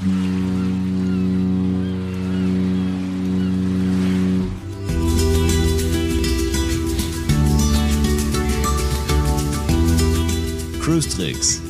[0.00, 0.12] Cruise
[11.08, 11.60] Tricks,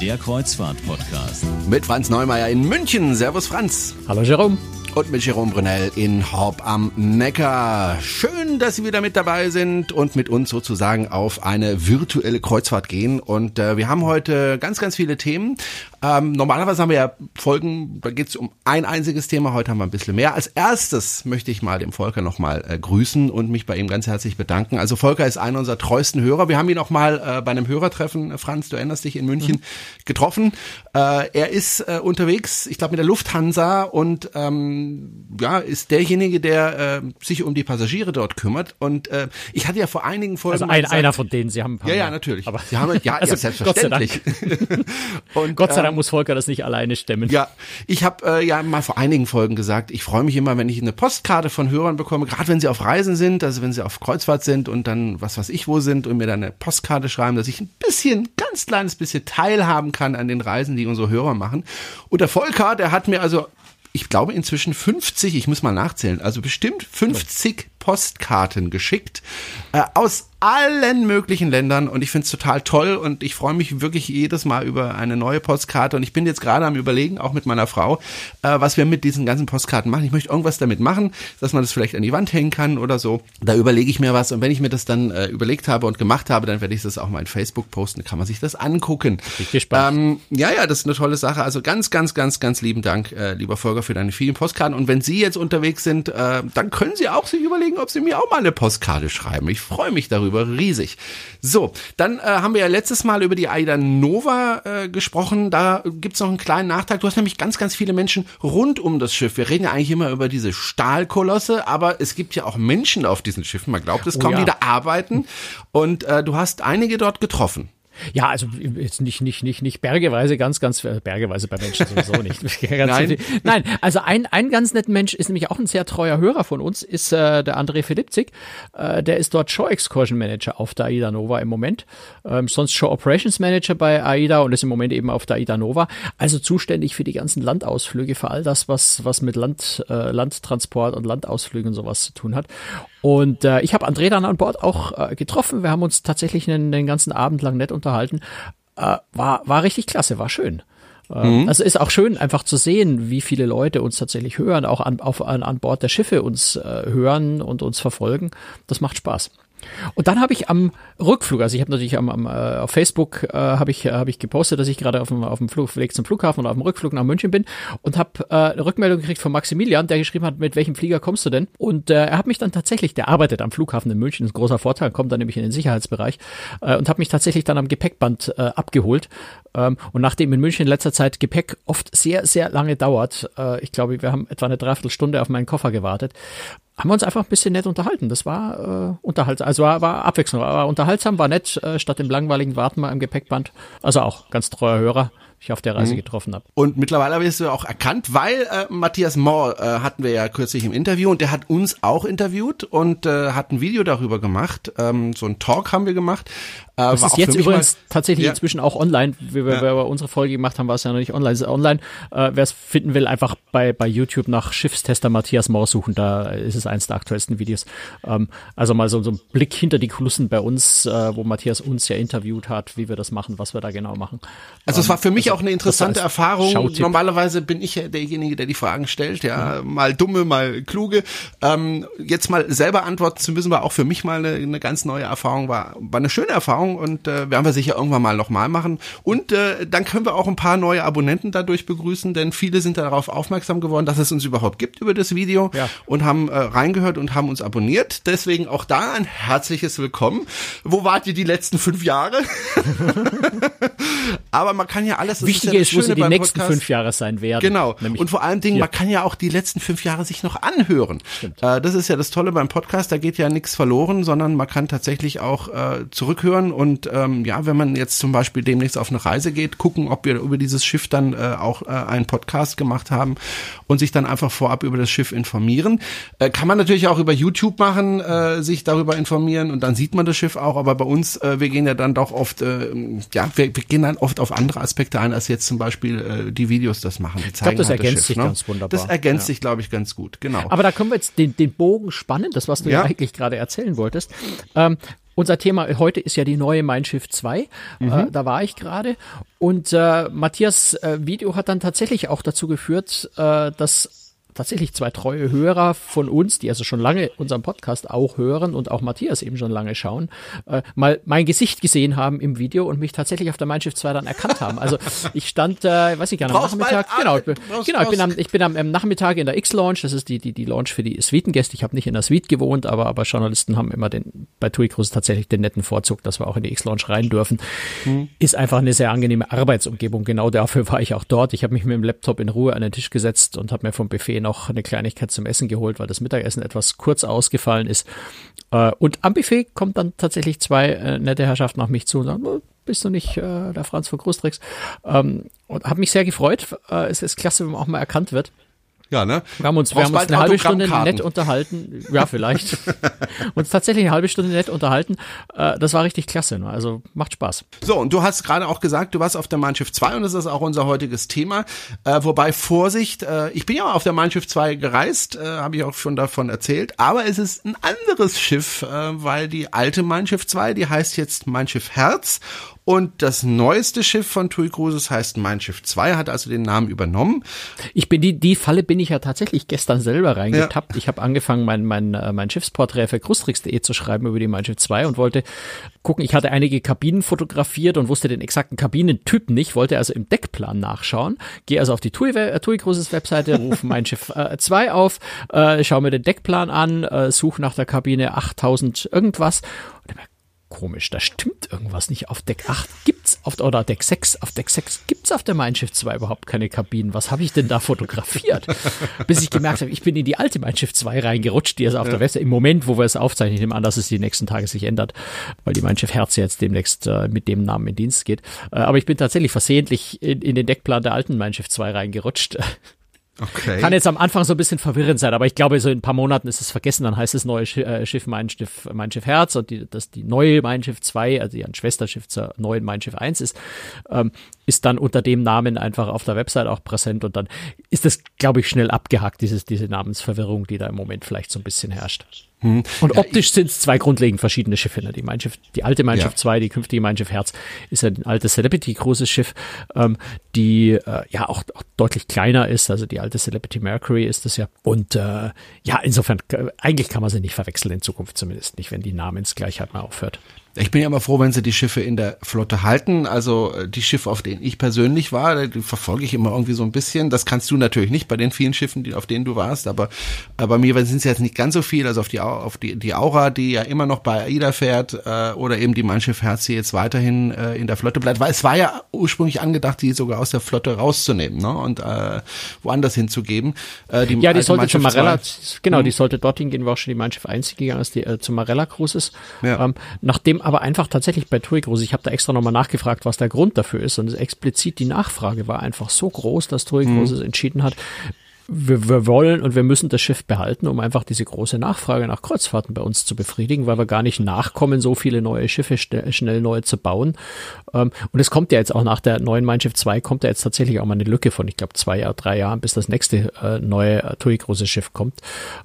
[0.00, 1.44] der Kreuzfahrt-Podcast.
[1.68, 3.14] Mit Franz Neumeier in München.
[3.14, 3.96] Servus Franz.
[4.08, 4.56] Hallo Jerome.
[4.94, 8.00] Und mit Jerome Brunel in Horb am Neckar.
[8.00, 12.88] Schön, dass Sie wieder mit dabei sind und mit uns sozusagen auf eine virtuelle Kreuzfahrt
[12.88, 13.20] gehen.
[13.20, 15.56] Und äh, wir haben heute ganz, ganz viele Themen.
[16.02, 19.52] Ähm, normalerweise haben wir ja Folgen, da geht es um ein einziges Thema.
[19.52, 20.34] Heute haben wir ein bisschen mehr.
[20.34, 24.06] Als erstes möchte ich mal dem Volker nochmal äh, grüßen und mich bei ihm ganz
[24.06, 24.78] herzlich bedanken.
[24.78, 26.48] Also Volker ist einer unserer treuesten Hörer.
[26.48, 29.26] Wir haben ihn auch mal äh, bei einem Hörertreffen, äh, Franz, du erinnerst dich, in
[29.26, 30.04] München mhm.
[30.04, 30.52] getroffen.
[30.94, 36.40] Äh, er ist äh, unterwegs, ich glaube mit der Lufthansa und ähm, ja, ist derjenige,
[36.40, 38.74] der äh, sich um die Passagiere dort kümmert.
[38.80, 40.54] Und äh, ich hatte ja vor einigen Folgen.
[40.54, 42.48] Also ein, gesagt, einer von denen, Sie haben ein paar Ja, ja, natürlich.
[42.48, 44.20] Aber Sie haben ja, also, ja selbstverständlich.
[44.24, 44.86] Gott sei Dank.
[45.34, 47.28] und, Gott sei Dank muss Volker das nicht alleine stemmen.
[47.28, 47.48] Ja,
[47.86, 50.82] ich habe äh, ja mal vor einigen Folgen gesagt, ich freue mich immer, wenn ich
[50.82, 54.00] eine Postkarte von Hörern bekomme, gerade wenn sie auf Reisen sind, also wenn sie auf
[54.00, 57.36] Kreuzfahrt sind und dann was weiß ich wo sind und mir dann eine Postkarte schreiben,
[57.36, 61.34] dass ich ein bisschen, ganz kleines bisschen teilhaben kann an den Reisen, die unsere Hörer
[61.34, 61.62] machen.
[62.08, 63.46] Und der Volker, der hat mir also
[63.92, 69.22] ich glaube inzwischen 50, ich muss mal nachzählen, also bestimmt 50 Postkarten geschickt
[69.72, 73.80] äh, aus allen möglichen Ländern und ich finde es total toll und ich freue mich
[73.80, 77.32] wirklich jedes Mal über eine neue Postkarte und ich bin jetzt gerade am überlegen, auch
[77.32, 78.00] mit meiner Frau,
[78.42, 80.04] äh, was wir mit diesen ganzen Postkarten machen.
[80.04, 82.98] Ich möchte irgendwas damit machen, dass man das vielleicht an die Wand hängen kann oder
[82.98, 83.22] so.
[83.40, 85.96] Da überlege ich mir was und wenn ich mir das dann äh, überlegt habe und
[85.96, 88.56] gemacht habe, dann werde ich das auch mal in Facebook posten, kann man sich das
[88.56, 89.18] angucken.
[89.38, 89.96] Ich gespannt.
[89.96, 91.44] Ähm, ja, ja, das ist eine tolle Sache.
[91.44, 94.88] Also ganz, ganz, ganz, ganz lieben Dank, äh, lieber Volker, für deine vielen Postkarten und
[94.88, 98.18] wenn Sie jetzt unterwegs sind, äh, dann können Sie auch sich überlegen, ob Sie mir
[98.18, 99.48] auch mal eine Postkarte schreiben.
[99.48, 100.96] Ich freue mich darüber darüber riesig.
[101.40, 105.50] So, dann äh, haben wir ja letztes Mal über die Aida Nova äh, gesprochen.
[105.50, 107.00] Da gibt's noch einen kleinen Nachtrag.
[107.00, 109.36] Du hast nämlich ganz, ganz viele Menschen rund um das Schiff.
[109.36, 113.22] Wir reden ja eigentlich immer über diese Stahlkolosse, aber es gibt ja auch Menschen auf
[113.22, 113.72] diesen Schiffen.
[113.72, 114.38] Man glaubt es oh, kaum, ja.
[114.40, 115.26] die da arbeiten.
[115.72, 117.68] Und äh, du hast einige dort getroffen.
[118.12, 122.22] Ja, also jetzt nicht, nicht, nicht, nicht bergeweise, ganz, ganz, äh, bergeweise bei Menschen sowieso
[122.22, 122.42] nicht.
[122.70, 123.16] Nein.
[123.42, 126.60] Nein, also ein, ein ganz netter Mensch ist nämlich auch ein sehr treuer Hörer von
[126.60, 128.32] uns, ist äh, der André Filipzig.
[128.72, 131.86] Äh, der ist dort Show Excursion Manager auf der AIDA Nova im Moment.
[132.24, 135.56] Ähm, sonst Show Operations Manager bei AIDA und ist im Moment eben auf der AIDA
[135.56, 135.88] Nova.
[136.18, 140.96] Also zuständig für die ganzen Landausflüge, für all das, was, was mit Land, äh, Landtransport
[140.96, 142.46] und Landausflügen und sowas zu tun hat.
[143.02, 145.64] Und äh, ich habe André dann an Bord auch äh, getroffen.
[145.64, 148.20] Wir haben uns tatsächlich den, den ganzen Abend lang nett unterhalten.
[148.76, 150.62] Äh, war, war richtig klasse, war schön.
[151.12, 151.48] Ähm, mhm.
[151.48, 155.00] Also ist auch schön, einfach zu sehen, wie viele Leute uns tatsächlich hören, auch an,
[155.00, 158.30] auf, an, an Bord der Schiffe uns äh, hören und uns verfolgen.
[158.66, 159.30] Das macht Spaß.
[159.94, 163.24] Und dann habe ich am Rückflug, also ich habe natürlich am, am, äh, auf Facebook
[163.24, 165.94] äh, habe ich habe ich gepostet, dass ich gerade auf dem auf dem Flug, Weg
[165.94, 167.44] zum Flughafen oder auf dem Rückflug nach München bin
[167.82, 171.24] und habe äh, eine Rückmeldung gekriegt von Maximilian, der geschrieben hat, mit welchem Flieger kommst
[171.26, 171.48] du denn?
[171.58, 174.34] Und äh, er hat mich dann tatsächlich, der arbeitet am Flughafen in München, ist ein
[174.34, 176.18] großer Vorteil, kommt dann nämlich in den Sicherheitsbereich
[176.60, 179.08] äh, und hat mich tatsächlich dann am Gepäckband äh, abgeholt.
[179.54, 183.60] Ähm, und nachdem in München in letzter Zeit Gepäck oft sehr sehr lange dauert, äh,
[183.60, 186.12] ich glaube, wir haben etwa eine Dreiviertelstunde auf meinen Koffer gewartet,
[186.82, 188.08] haben wir uns einfach ein bisschen nett unterhalten.
[188.08, 192.10] Das war äh, unterhaltsam, also war, war Abwechslung, war unterhaltsam, war nett, äh, statt dem
[192.10, 193.52] langweiligen Warten mal im Gepäckband.
[193.82, 195.96] Also auch ganz treuer Hörer ich auf der Reise mhm.
[195.96, 196.44] getroffen habe.
[196.54, 200.64] Und mittlerweile wirst du auch erkannt, weil äh, Matthias Mohr äh, hatten wir ja kürzlich
[200.64, 204.72] im Interview und der hat uns auch interviewt und äh, hat ein Video darüber gemacht.
[204.78, 206.30] Ähm, so ein Talk haben wir gemacht.
[206.76, 208.30] Äh, das ist jetzt übrigens tatsächlich ja.
[208.30, 209.14] inzwischen auch online.
[209.20, 209.72] Wie wir, ja.
[209.72, 211.32] unsere Folge gemacht haben, war es ja noch nicht online.
[211.32, 211.80] Es ist online.
[212.10, 215.94] Äh, Wer es finden will, einfach bei, bei YouTube nach Schiffstester Matthias Mohr suchen.
[215.94, 217.66] Da ist es eins der aktuellsten Videos.
[218.04, 221.60] Ähm, also mal so, so ein Blick hinter die Kulissen bei uns, äh, wo Matthias
[221.60, 224.20] uns ja interviewt hat, wie wir das machen, was wir da genau machen.
[224.66, 226.50] Also es war für mich also, auch eine interessante Erfahrung.
[226.50, 226.80] Schautipp.
[226.80, 229.24] Normalerweise bin ich ja derjenige, der die Fragen stellt.
[229.24, 229.74] Ja, mhm.
[229.74, 231.02] mal dumme, mal kluge.
[231.40, 234.84] Ähm, jetzt mal selber antworten zu müssen, war auch für mich mal eine, eine ganz
[234.84, 235.48] neue Erfahrung.
[235.48, 238.78] War, war eine schöne Erfahrung und äh, werden wir sicher irgendwann mal nochmal machen.
[239.02, 242.76] Und äh, dann können wir auch ein paar neue Abonnenten dadurch begrüßen, denn viele sind
[242.76, 245.68] darauf aufmerksam geworden, dass es uns überhaupt gibt über das Video ja.
[245.86, 248.06] und haben äh, reingehört und haben uns abonniert.
[248.06, 250.26] Deswegen auch da ein herzliches Willkommen.
[250.64, 252.22] Wo wart ihr die letzten fünf Jahre?
[254.30, 255.21] Aber man kann ja alles.
[255.26, 256.50] Wichtig ist, ja ist wo sie die nächsten Podcast.
[256.50, 257.42] fünf Jahre sein werden.
[257.42, 257.76] Genau.
[257.80, 261.02] Und vor allen Dingen, man kann ja auch die letzten fünf Jahre sich noch anhören.
[261.40, 262.92] Äh, das ist ja das Tolle beim Podcast.
[262.92, 267.46] Da geht ja nichts verloren, sondern man kann tatsächlich auch äh, zurückhören und ähm, ja,
[267.46, 270.64] wenn man jetzt zum Beispiel demnächst auf eine Reise geht, gucken, ob wir über dieses
[270.64, 273.16] Schiff dann äh, auch äh, einen Podcast gemacht haben
[273.66, 275.80] und sich dann einfach vorab über das Schiff informieren.
[276.18, 279.94] Äh, kann man natürlich auch über YouTube machen, äh, sich darüber informieren und dann sieht
[279.94, 283.46] man das Schiff auch, aber bei uns, wir gehen ja dann doch oft, ja, wir,
[283.46, 285.01] wir gehen dann oft auf andere Aspekte ein.
[285.02, 287.22] Sein, als jetzt zum Beispiel äh, die Videos das machen.
[287.26, 288.24] Ich glaube, das halt ergänzt das Schiff, sich ne?
[288.24, 288.68] ganz wunderbar.
[288.68, 289.26] Das ergänzt ja.
[289.26, 290.44] sich, glaube ich, ganz gut, genau.
[290.48, 293.12] Aber da können wir jetzt den, den Bogen spannen, das, was du ja, ja eigentlich
[293.12, 294.12] gerade erzählen wolltest.
[294.54, 294.78] Ähm,
[295.14, 297.48] unser Thema heute ist ja die neue Mein Schiff 2.
[297.80, 297.92] Mhm.
[297.92, 298.96] Äh, da war ich gerade.
[299.38, 304.01] Und äh, Matthias äh, Video hat dann tatsächlich auch dazu geführt, äh, dass
[304.34, 308.70] tatsächlich zwei treue Hörer von uns, die also schon lange unseren Podcast auch hören und
[308.70, 310.08] auch Matthias eben schon lange schauen,
[310.46, 313.74] äh, mal mein Gesicht gesehen haben im Video und mich tatsächlich auf der Mein Schiff
[313.74, 314.58] 2 dann erkannt haben.
[314.58, 314.78] Also
[315.14, 318.12] ich stand, äh, weiß ich gar nicht, am Nachmittag, genau, brauchst, genau, ich bin am,
[318.16, 320.82] ich bin am, am Nachmittag in der X-Launch, das ist die, die, die Launch für
[320.82, 321.54] die Suitengäste.
[321.54, 324.68] Ich habe nicht in der Suite gewohnt, aber, aber Journalisten haben immer den, bei TUI
[324.68, 327.38] Cruise tatsächlich den netten Vorzug, dass wir auch in die X-Launch rein dürfen.
[327.84, 328.08] Hm.
[328.18, 330.04] Ist einfach eine sehr angenehme Arbeitsumgebung.
[330.04, 331.34] Genau dafür war ich auch dort.
[331.34, 333.72] Ich habe mich mit dem Laptop in Ruhe an den Tisch gesetzt und habe mir
[333.72, 337.86] vom Buffet noch eine Kleinigkeit zum Essen geholt, weil das Mittagessen etwas kurz ausgefallen ist.
[338.50, 342.06] Äh, und am Buffet kommt dann tatsächlich zwei äh, nette Herrschaften auf mich zu und
[342.06, 344.40] sagen, oh, bist du nicht äh, der Franz von Großtricks?
[344.84, 346.46] Ähm, und habe mich sehr gefreut.
[346.68, 348.32] es ist klasse, wenn man auch mal erkannt wird.
[348.92, 349.22] Ja, ne?
[349.38, 351.82] Wir haben uns, wir haben uns eine halbe Stunde nett unterhalten.
[351.90, 352.58] Ja, vielleicht.
[353.34, 354.96] uns tatsächlich eine halbe Stunde nett unterhalten.
[355.34, 356.38] Äh, das war richtig klasse.
[356.38, 356.50] Ne?
[356.50, 357.46] Also macht Spaß.
[357.64, 360.02] So, und du hast gerade auch gesagt, du warst auf der Mein Schiff 2 und
[360.02, 361.46] das ist auch unser heutiges Thema.
[361.84, 365.56] Äh, wobei, Vorsicht, äh, ich bin ja auf der Mein Schiff 2 gereist, äh, habe
[365.56, 369.82] ich auch schon davon erzählt, aber es ist ein anderes Schiff, äh, weil die alte
[369.82, 372.20] Mein Schiff 2, die heißt jetzt Mein Schiff Herz
[372.64, 376.68] und das neueste Schiff von TUI Cruises heißt Mein Schiff 2, hat also den Namen
[376.68, 377.24] übernommen.
[377.74, 380.72] Ich bin die, die Falle bin ich ja tatsächlich gestern selber reingetappt.
[380.72, 380.78] Ja.
[380.78, 384.44] Ich habe angefangen, mein, mein, äh, mein Schiffsporträt für Cruistricks.de zu schreiben über die Mein
[384.44, 385.24] Schiff 2 und wollte
[385.82, 386.04] gucken.
[386.04, 390.60] Ich hatte einige Kabinen fotografiert und wusste den exakten Kabinentyp nicht, wollte also im Deckplan
[390.60, 391.18] nachschauen.
[391.46, 395.00] Gehe also auf die TUI, äh, TUI Cruises Webseite, rufe Mein Schiff äh, 2 auf,
[395.32, 399.42] äh, schaue mir den Deckplan an, äh, suche nach der Kabine 8000 irgendwas
[399.88, 399.96] und
[400.52, 402.10] komisch, da stimmt irgendwas nicht.
[402.10, 405.54] Auf Deck 8 gibt's auf oder Deck 6, auf Deck 6 gibt's auf der Mein
[405.54, 406.92] Schiff 2 überhaupt keine Kabinen.
[406.92, 408.46] Was habe ich denn da fotografiert?
[409.06, 411.74] Bis ich gemerkt habe, ich bin in die alte Mein Schiff 2 reingerutscht, die ist
[411.74, 411.92] auf ja.
[411.92, 412.20] der Weste.
[412.20, 414.64] Im Moment, wo wir es aufzeichnen, ich nehme an, dass es die nächsten Tage sich
[414.64, 414.92] ändert,
[415.44, 418.20] weil die Mein Schiff Herz jetzt demnächst äh, mit dem Namen in Dienst geht.
[418.52, 421.70] Äh, aber ich bin tatsächlich versehentlich in, in den Deckplan der alten Mein Schiff 2
[421.70, 422.36] reingerutscht.
[423.20, 423.60] Okay.
[423.60, 425.82] Kann jetzt am Anfang so ein bisschen verwirrend sein, aber ich glaube, so in ein
[425.82, 429.04] paar Monaten ist es vergessen, dann heißt es neue äh, Schiff Mein Schiff, mein Schiff
[429.04, 432.64] Herz und die, das die neue Mein Schiff 2, also die ein Schwesterschiff zur neuen
[432.64, 433.38] Mein Schiff 1 ist,
[433.90, 434.12] ähm,
[434.46, 437.28] ist dann unter dem Namen einfach auf der Website auch präsent und dann
[437.70, 441.38] ist das, glaube ich, schnell abgehackt, dieses, diese Namensverwirrung, die da im Moment vielleicht so
[441.38, 442.04] ein bisschen herrscht.
[442.42, 442.64] Hm.
[442.80, 444.82] Und optisch ja, sind es zwei grundlegend verschiedene Schiffe.
[444.82, 444.92] Ne?
[444.92, 446.16] Die, Mein Schiff, die alte Mein Schiff ja.
[446.16, 447.32] 2, die künftige Mein Schiff Herz,
[447.70, 449.32] ist ein altes Celebrity großes Schiff,
[449.76, 449.96] ähm,
[450.34, 452.68] die äh, ja auch, auch deutlich kleiner ist.
[452.68, 454.48] Also die alte Celebrity Mercury ist das ja.
[454.64, 455.30] Und äh,
[455.62, 458.92] ja, insofern, äh, eigentlich kann man sie nicht verwechseln in Zukunft zumindest nicht, wenn die
[458.92, 460.18] Namensgleichheit mal aufhört.
[460.54, 463.06] Ich bin ja immer froh, wenn sie die Schiffe in der Flotte halten.
[463.06, 466.62] Also äh, die Schiffe, auf denen ich persönlich war, die verfolge ich immer irgendwie so
[466.62, 467.08] ein bisschen.
[467.08, 469.88] Das kannst du natürlich nicht bei den vielen Schiffen, die, auf denen du warst, aber
[470.36, 471.86] äh, bei mir sind es jetzt nicht ganz so viel.
[471.86, 475.32] Also auf die auf die, die Aura, die ja immer noch bei AIDA fährt, äh,
[475.32, 478.30] oder eben die Mein Schiff Herz, die jetzt weiterhin äh, in der Flotte bleibt, weil
[478.30, 481.48] es war ja ursprünglich angedacht, die sogar aus der Flotte rauszunehmen ne?
[481.48, 482.20] und äh,
[482.62, 483.54] woanders hinzugeben.
[483.88, 485.18] Äh, die ja, die sollte zum Marella,
[485.62, 485.84] genau, hm.
[485.84, 488.34] die sollte dorthin gehen, wo auch schon die Schiff 1 gegangen ist, die äh, zum
[488.34, 489.12] Marella Cruises.
[489.40, 489.64] Ja.
[489.64, 491.82] Ähm, nachdem aber einfach tatsächlich bei TUI groß.
[491.82, 493.98] Ich habe da extra nochmal nachgefragt, was der Grund dafür ist.
[493.98, 496.98] Und explizit die Nachfrage war einfach so groß, dass TUI mhm.
[496.98, 497.74] Großes entschieden hat,
[498.48, 502.22] wir, wir wollen und wir müssen das Schiff behalten, um einfach diese große Nachfrage nach
[502.22, 506.40] Kreuzfahrten bei uns zu befriedigen, weil wir gar nicht nachkommen, so viele neue Schiffe schnell
[506.40, 507.14] neu zu bauen.
[507.72, 510.30] Ähm, und es kommt ja jetzt auch nach der neuen Mein Schiff 2, kommt ja
[510.30, 513.32] jetzt tatsächlich auch mal eine Lücke von, ich glaube, zwei, drei Jahren, bis das nächste
[513.42, 515.20] äh, neue TUI große Schiff kommt.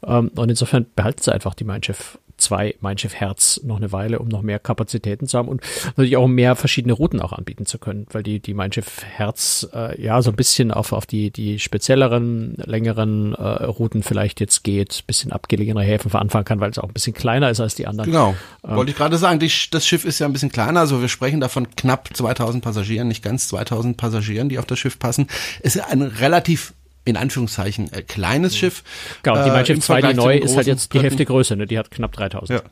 [0.06, 3.92] Ähm, und insofern behalten sie einfach die Mein Schiff zwei Mein Schiff Herz noch eine
[3.92, 5.62] Weile, um noch mehr Kapazitäten zu haben und
[5.96, 9.68] natürlich auch mehr verschiedene Routen auch anbieten zu können, weil die, die Mein Schiff Herz
[9.74, 14.64] äh, ja so ein bisschen auf, auf die, die spezielleren, längeren äh, Routen vielleicht jetzt
[14.64, 17.88] geht, bisschen abgelegenere Häfen veranfangen kann, weil es auch ein bisschen kleiner ist als die
[17.88, 18.12] anderen.
[18.12, 18.36] Genau,
[18.68, 21.10] ähm, wollte ich gerade sagen, die, das Schiff ist ja ein bisschen kleiner, also wir
[21.10, 25.28] sprechen da von knapp 2000 Passagieren, nicht ganz 2000 Passagieren, die auf das Schiff passen.
[25.62, 26.74] Es ist ein relativ
[27.08, 28.84] in Anführungszeichen äh, kleines Schiff.
[29.24, 31.66] Genau, die Mein Schiff 2, die neu ist halt jetzt die Hälfte größer, ne?
[31.66, 32.62] die hat knapp 3000.
[32.62, 32.70] Ja.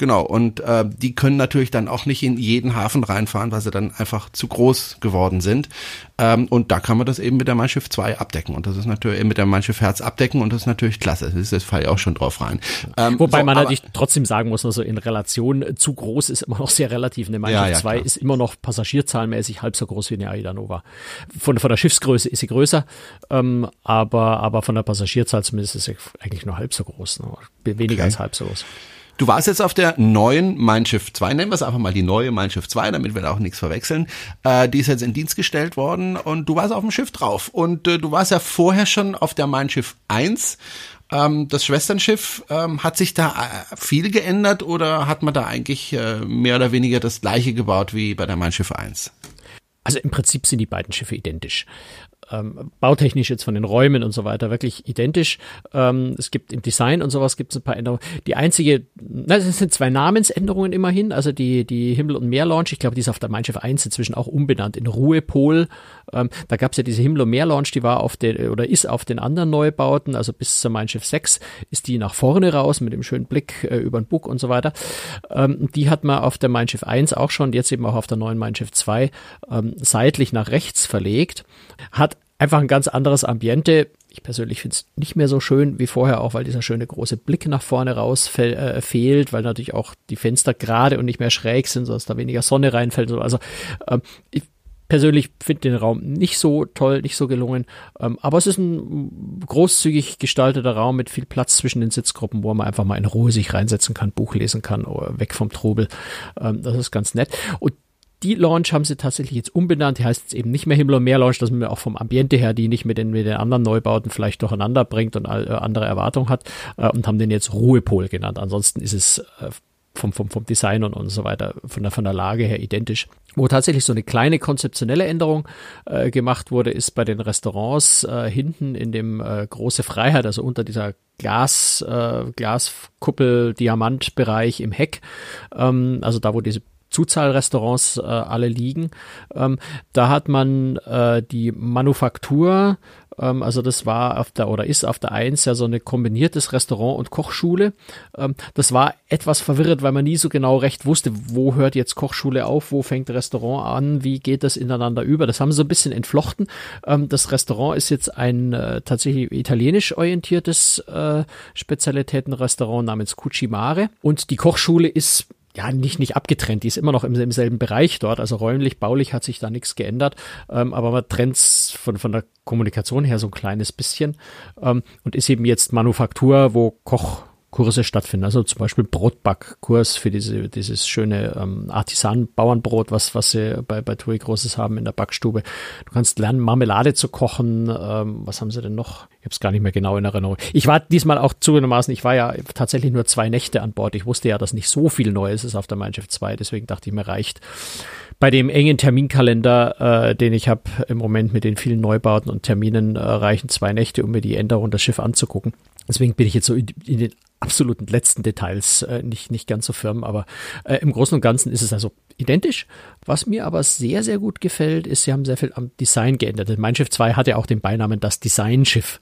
[0.00, 3.70] Genau, und äh, die können natürlich dann auch nicht in jeden Hafen reinfahren, weil sie
[3.70, 5.68] dann einfach zu groß geworden sind.
[6.16, 8.54] Ähm, und da kann man das eben mit der Mein Schiff 2 abdecken.
[8.54, 11.26] Und das ist natürlich mit der Mein Schiff Herz abdecken und das ist natürlich klasse.
[11.26, 12.60] Das ist das Fall auch schon drauf rein.
[12.96, 16.58] Ähm, Wobei so, man natürlich trotzdem sagen muss, also in Relation zu groß ist immer
[16.58, 17.28] noch sehr relativ.
[17.28, 18.06] Eine Mein ja, Schiff ja, 2 klar.
[18.06, 20.82] ist immer noch passagierzahlenmäßig halb so groß wie eine Aida Nova.
[21.38, 22.86] Von, von der Schiffsgröße ist sie größer,
[23.28, 27.20] ähm, aber, aber von der Passagierzahl zumindest ist sie eigentlich nur halb so groß.
[27.20, 27.28] Ne?
[27.64, 28.02] Weniger okay.
[28.04, 28.64] als halb so groß.
[29.20, 32.02] Du warst jetzt auf der neuen Mein Schiff 2, nennen wir es einfach mal die
[32.02, 34.06] neue Mein Schiff 2, damit wir da auch nichts verwechseln.
[34.44, 37.48] Äh, die ist jetzt in Dienst gestellt worden und du warst auf dem Schiff drauf.
[37.48, 40.56] Und äh, du warst ja vorher schon auf der Mein Schiff 1
[41.12, 45.92] ähm, das Schwesternschiff, ähm, hat sich da äh, viel geändert oder hat man da eigentlich
[45.92, 49.12] äh, mehr oder weniger das gleiche gebaut wie bei der Mein Schiff 1?
[49.84, 51.66] Also im Prinzip sind die beiden Schiffe identisch
[52.30, 55.38] ähm, bautechnisch jetzt von den Räumen und so weiter wirklich identisch.
[55.72, 58.00] Ähm, es gibt im Design und sowas gibt es ein paar Änderungen.
[58.26, 61.12] Die einzige, na, es sind zwei Namensänderungen immerhin.
[61.12, 63.84] Also die, die Himmel- und Meer-Launch, ich glaube, die ist auf der Mein Schiff 1
[63.84, 65.68] inzwischen auch umbenannt in Ruhepol.
[66.12, 68.88] Ähm, da gab es ja diese Himmel- und Meer-Launch, die war auf den, oder ist
[68.88, 72.80] auf den anderen Neubauten, also bis zur Mein Schiff 6 ist die nach vorne raus
[72.80, 74.72] mit dem schönen Blick äh, über den Bug und so weiter.
[75.30, 78.06] Ähm, die hat man auf der Mein Schiff 1 auch schon, jetzt eben auch auf
[78.06, 79.10] der neuen Mein Schiff 2
[79.50, 81.44] ähm, seitlich nach rechts verlegt.
[81.92, 83.90] Hat einfach ein ganz anderes Ambiente.
[84.08, 87.18] Ich persönlich finde es nicht mehr so schön wie vorher, auch weil dieser schöne große
[87.18, 91.30] Blick nach vorne raus äh, fehlt, weil natürlich auch die Fenster gerade und nicht mehr
[91.30, 93.12] schräg sind, sodass da weniger Sonne reinfällt.
[93.12, 93.38] Also
[93.86, 94.44] ähm, ich
[94.88, 97.66] persönlich finde den Raum nicht so toll, nicht so gelungen,
[98.00, 102.54] ähm, aber es ist ein großzügig gestalteter Raum mit viel Platz zwischen den Sitzgruppen, wo
[102.54, 105.88] man einfach mal in Ruhe sich reinsetzen kann, Buch lesen kann, oder weg vom Trubel.
[106.40, 107.28] Ähm, das ist ganz nett.
[107.60, 107.74] Und
[108.22, 109.98] die Launch haben sie tatsächlich jetzt umbenannt.
[109.98, 112.36] Die heißt jetzt eben nicht mehr Himmel und Meer Launch, dass man auch vom Ambiente
[112.36, 115.86] her die nicht mit den, mit den anderen Neubauten vielleicht durcheinander bringt und äh, andere
[115.86, 116.44] Erwartungen hat
[116.76, 118.38] äh, und haben den jetzt Ruhepol genannt.
[118.38, 119.50] Ansonsten ist es äh,
[119.94, 123.08] vom, vom, vom Design und, und so weiter, von der, von der Lage her identisch.
[123.36, 125.48] Wo tatsächlich so eine kleine konzeptionelle Änderung
[125.86, 130.42] äh, gemacht wurde, ist bei den Restaurants äh, hinten in dem äh, große Freiheit, also
[130.42, 135.00] unter dieser Glas, äh, Glaskuppel, Diamantbereich im Heck,
[135.54, 138.90] ähm, also da, wo diese Zuzahlrestaurants äh, alle liegen.
[139.34, 139.58] Ähm,
[139.92, 142.78] da hat man äh, die Manufaktur,
[143.18, 146.52] ähm, also das war auf der oder ist auf der Eins ja so eine kombiniertes
[146.52, 147.72] Restaurant und Kochschule.
[148.16, 151.94] Ähm, das war etwas verwirrend, weil man nie so genau recht wusste, wo hört jetzt
[151.94, 155.26] Kochschule auf, wo fängt Restaurant an, wie geht das ineinander über.
[155.26, 156.48] Das haben sie so ein bisschen entflochten.
[156.86, 164.30] Ähm, das Restaurant ist jetzt ein äh, tatsächlich italienisch orientiertes äh, Spezialitätenrestaurant namens Cucimare und
[164.30, 165.26] die Kochschule ist
[165.56, 168.78] ja, nicht, nicht abgetrennt, die ist immer noch im, im selben Bereich dort, also räumlich,
[168.78, 170.16] baulich hat sich da nichts geändert,
[170.48, 174.16] ähm, aber man trennt von, von der Kommunikation her so ein kleines bisschen
[174.62, 178.24] ähm, und ist eben jetzt Manufaktur, wo Koch Kurse stattfinden.
[178.24, 183.96] Also zum Beispiel Brotbackkurs für diese, dieses schöne ähm, Artisan-Bauernbrot, was, was sie bei, bei
[183.96, 185.42] TUI Großes haben in der Backstube.
[185.84, 187.68] Du kannst lernen, Marmelade zu kochen.
[187.68, 189.08] Ähm, was haben sie denn noch?
[189.18, 190.36] Ich habe es gar nicht mehr genau in Erinnerung.
[190.52, 193.94] Ich war diesmal auch zugegebenermaßen, ich war ja tatsächlich nur zwei Nächte an Bord.
[193.94, 196.66] Ich wusste ja, dass nicht so viel Neues ist auf der Mein Schiff 2, deswegen
[196.66, 197.40] dachte ich mir, reicht
[198.20, 202.42] bei dem engen Terminkalender, äh, den ich habe im Moment mit den vielen Neubauten und
[202.42, 205.54] Terminen, äh, reichen zwei Nächte, um mir die Änderung des Schiffs anzugucken.
[205.88, 209.66] Deswegen bin ich jetzt so in, in den absoluten letzten Details äh, nicht, nicht ganz
[209.66, 210.26] so firm, aber
[210.64, 212.66] äh, im Großen und Ganzen ist es also identisch.
[213.06, 216.56] Was mir aber sehr, sehr gut gefällt, ist, sie haben sehr viel am Design geändert.
[216.58, 219.00] Mein Schiff 2 hat ja auch den Beinamen das Designschiff.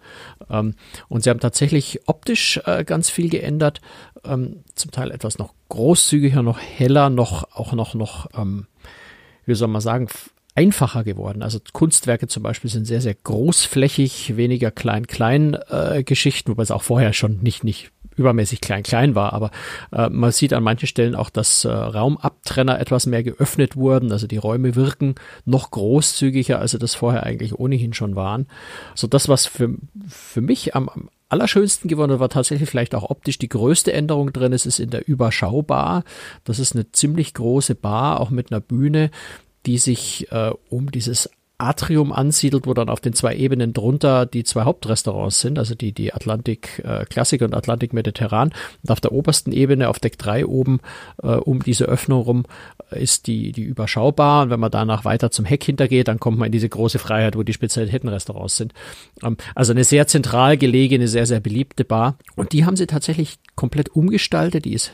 [0.48, 0.74] Ähm,
[1.08, 3.80] und sie haben tatsächlich optisch äh, ganz viel geändert.
[4.24, 8.66] Ähm, zum Teil etwas noch großzügiger, noch heller, noch, auch noch, noch, ähm,
[9.46, 10.08] wie soll man sagen,
[10.58, 11.42] einfacher geworden.
[11.42, 17.12] Also Kunstwerke zum Beispiel sind sehr, sehr großflächig, weniger Klein-Klein-Geschichten, äh, wobei es auch vorher
[17.12, 19.50] schon nicht, nicht übermäßig klein-klein war, aber
[19.92, 24.26] äh, man sieht an manchen Stellen auch, dass äh, Raumabtrenner etwas mehr geöffnet wurden, also
[24.26, 28.46] die Räume wirken noch großzügiger, als sie das vorher eigentlich ohnehin schon waren.
[28.94, 29.74] So das, was für,
[30.08, 34.52] für mich am, am allerschönsten geworden war tatsächlich vielleicht auch optisch die größte Änderung drin.
[34.52, 36.04] Es ist in der Überschaubar.
[36.44, 39.10] Das ist eine ziemlich große Bar, auch mit einer Bühne,
[39.66, 44.44] die sich äh, um dieses Atrium ansiedelt, wo dann auf den zwei Ebenen drunter die
[44.44, 48.52] zwei Hauptrestaurants sind, also die, die Atlantik äh, Klassik und Atlantik Mediterran.
[48.82, 50.78] Und auf der obersten Ebene, auf Deck 3 oben,
[51.20, 52.46] äh, um diese Öffnung rum,
[52.90, 54.44] ist die, die überschaubar.
[54.44, 57.36] Und wenn man danach weiter zum Heck hintergeht, dann kommt man in diese große Freiheit,
[57.36, 58.72] wo die Spezialitätenrestaurants sind.
[59.24, 62.18] Ähm, also eine sehr zentral gelegene, sehr, sehr beliebte Bar.
[62.36, 64.64] Und die haben sie tatsächlich komplett umgestaltet.
[64.64, 64.92] Die ist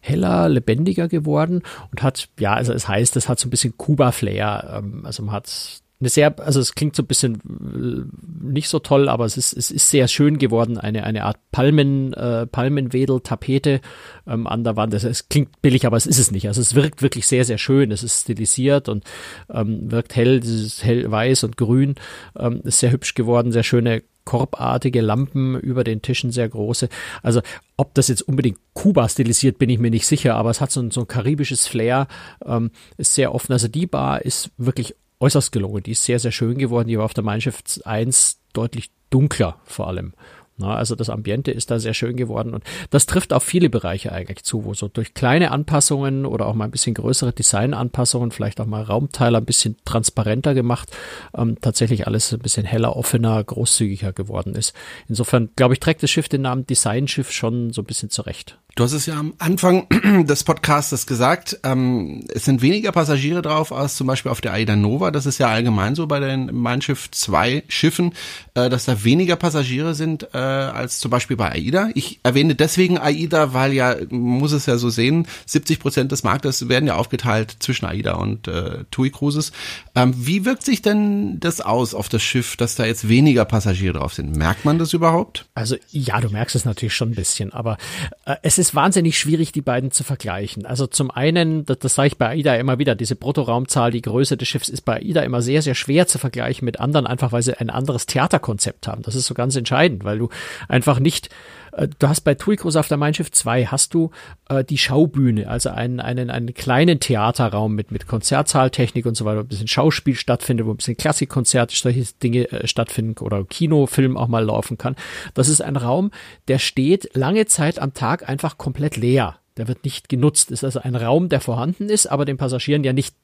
[0.00, 1.62] heller, lebendiger geworden
[1.92, 4.78] und hat, ja, also es heißt, es hat so ein bisschen Kuba-Flair.
[4.78, 8.78] Ähm, also man hat eine sehr, also es klingt so ein bisschen äh, nicht so
[8.78, 13.80] toll, aber es ist, es ist sehr schön geworden, eine, eine Art Palmen, äh, Palmenwedel-Tapete
[14.26, 14.94] ähm, an der Wand.
[14.94, 16.48] Es, es klingt billig, aber es ist es nicht.
[16.48, 17.92] Also es wirkt wirklich sehr, sehr schön.
[17.92, 19.04] Es ist stilisiert und
[19.52, 21.96] ähm, wirkt hell, dieses hell weiß und grün.
[22.38, 26.88] Ähm, ist sehr hübsch geworden, sehr schöne korbartige Lampen über den Tischen, sehr große.
[27.22, 27.40] Also
[27.76, 30.80] ob das jetzt unbedingt Kuba stilisiert, bin ich mir nicht sicher, aber es hat so
[30.80, 32.06] ein, so ein karibisches Flair,
[32.44, 33.52] ähm, ist sehr offen.
[33.52, 35.82] Also die Bar ist wirklich äußerst gelungen.
[35.82, 36.88] Die ist sehr, sehr schön geworden.
[36.88, 40.14] Die war auf der Mannschaft 1 deutlich dunkler vor allem.
[40.60, 44.12] Na, also das Ambiente ist da sehr schön geworden und das trifft auf viele Bereiche
[44.12, 48.60] eigentlich zu, wo so durch kleine Anpassungen oder auch mal ein bisschen größere Designanpassungen, vielleicht
[48.60, 50.90] auch mal Raumteile ein bisschen transparenter gemacht,
[51.34, 54.74] ähm, tatsächlich alles ein bisschen heller, offener, großzügiger geworden ist.
[55.08, 58.58] Insofern, glaube ich, trägt das Schiff den Namen Designschiff schon so ein bisschen zurecht.
[58.76, 59.86] Du hast es ja am Anfang
[60.26, 64.76] des Podcasts gesagt, ähm, es sind weniger Passagiere drauf als zum Beispiel auf der Aida
[64.76, 65.10] Nova.
[65.10, 68.14] Das ist ja allgemein so bei den Mein Schiff 2 Schiffen,
[68.54, 71.90] äh, dass da weniger Passagiere sind äh, als zum Beispiel bei AIDA.
[71.94, 76.68] Ich erwähne deswegen AIDA, weil ja, muss es ja so sehen, 70 Prozent des Marktes
[76.68, 79.52] werden ja aufgeteilt zwischen AIDA und äh, TUI Cruises.
[79.94, 83.98] Ähm, wie wirkt sich denn das aus auf das Schiff, dass da jetzt weniger Passagiere
[83.98, 84.36] drauf sind?
[84.36, 85.46] Merkt man das überhaupt?
[85.54, 87.76] Also ja, du merkst es natürlich schon ein bisschen, aber
[88.24, 90.66] äh, es ist wahnsinnig schwierig, die beiden zu vergleichen.
[90.66, 94.36] Also zum einen, das, das sage ich bei AIDA immer wieder, diese Bruttoraumzahl, die Größe
[94.36, 97.42] des Schiffs ist bei AIDA immer sehr, sehr schwer zu vergleichen mit anderen, einfach weil
[97.42, 99.02] sie ein anderes Theaterkonzept haben.
[99.02, 100.29] Das ist so ganz entscheidend, weil du
[100.68, 101.30] einfach nicht
[101.72, 104.10] äh, du hast bei TUI Cruise auf der Mein Schiff 2 hast du
[104.48, 109.38] äh, die Schaubühne, also einen, einen, einen kleinen Theaterraum mit, mit Konzertsaaltechnik und so weiter,
[109.38, 114.16] wo ein bisschen Schauspiel stattfindet, wo ein bisschen Klassikkonzerte, solche Dinge äh, stattfinden oder Kinofilm
[114.16, 114.96] auch mal laufen kann.
[115.34, 116.10] Das ist ein Raum,
[116.48, 119.36] der steht lange Zeit am Tag einfach komplett leer.
[119.56, 120.50] Der wird nicht genutzt.
[120.50, 123.14] Ist also ein Raum, der vorhanden ist, aber den Passagieren ja nicht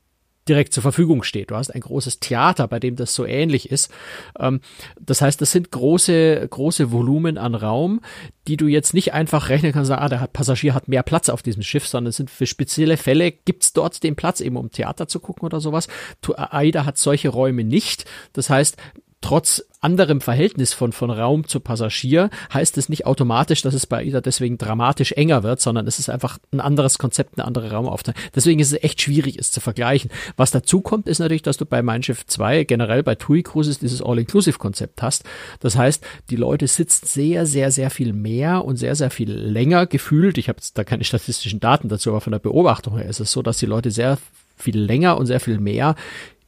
[0.48, 1.50] direkt zur Verfügung steht.
[1.50, 3.90] Du hast ein großes Theater, bei dem das so ähnlich ist.
[4.38, 4.60] Ähm,
[5.00, 8.00] das heißt, das sind große, große Volumen an Raum,
[8.46, 11.62] die du jetzt nicht einfach rechnen kannst, ah, der Passagier hat mehr Platz auf diesem
[11.62, 15.20] Schiff, sondern es sind für spezielle Fälle, gibt's dort den Platz eben, um Theater zu
[15.20, 15.88] gucken oder sowas.
[16.36, 18.04] AIDA hat solche Räume nicht.
[18.32, 18.76] Das heißt,
[19.20, 23.98] trotz anderem Verhältnis von, von Raum zu Passagier heißt es nicht automatisch, dass es bei
[23.98, 28.20] AIDA deswegen dramatisch enger wird, sondern es ist einfach ein anderes Konzept, eine andere Raumaufteilung.
[28.34, 30.10] Deswegen ist es echt schwierig, es zu vergleichen.
[30.36, 33.78] Was dazu kommt, ist natürlich, dass du bei Mein Schiff 2 generell bei TUI Cruises
[33.78, 35.24] dieses All-Inclusive-Konzept hast.
[35.60, 39.86] Das heißt, die Leute sitzen sehr, sehr, sehr viel mehr und sehr, sehr viel länger
[39.86, 40.38] gefühlt.
[40.38, 43.42] Ich habe da keine statistischen Daten dazu, aber von der Beobachtung her ist es so,
[43.42, 44.18] dass die Leute sehr
[44.56, 45.94] viel länger und sehr viel mehr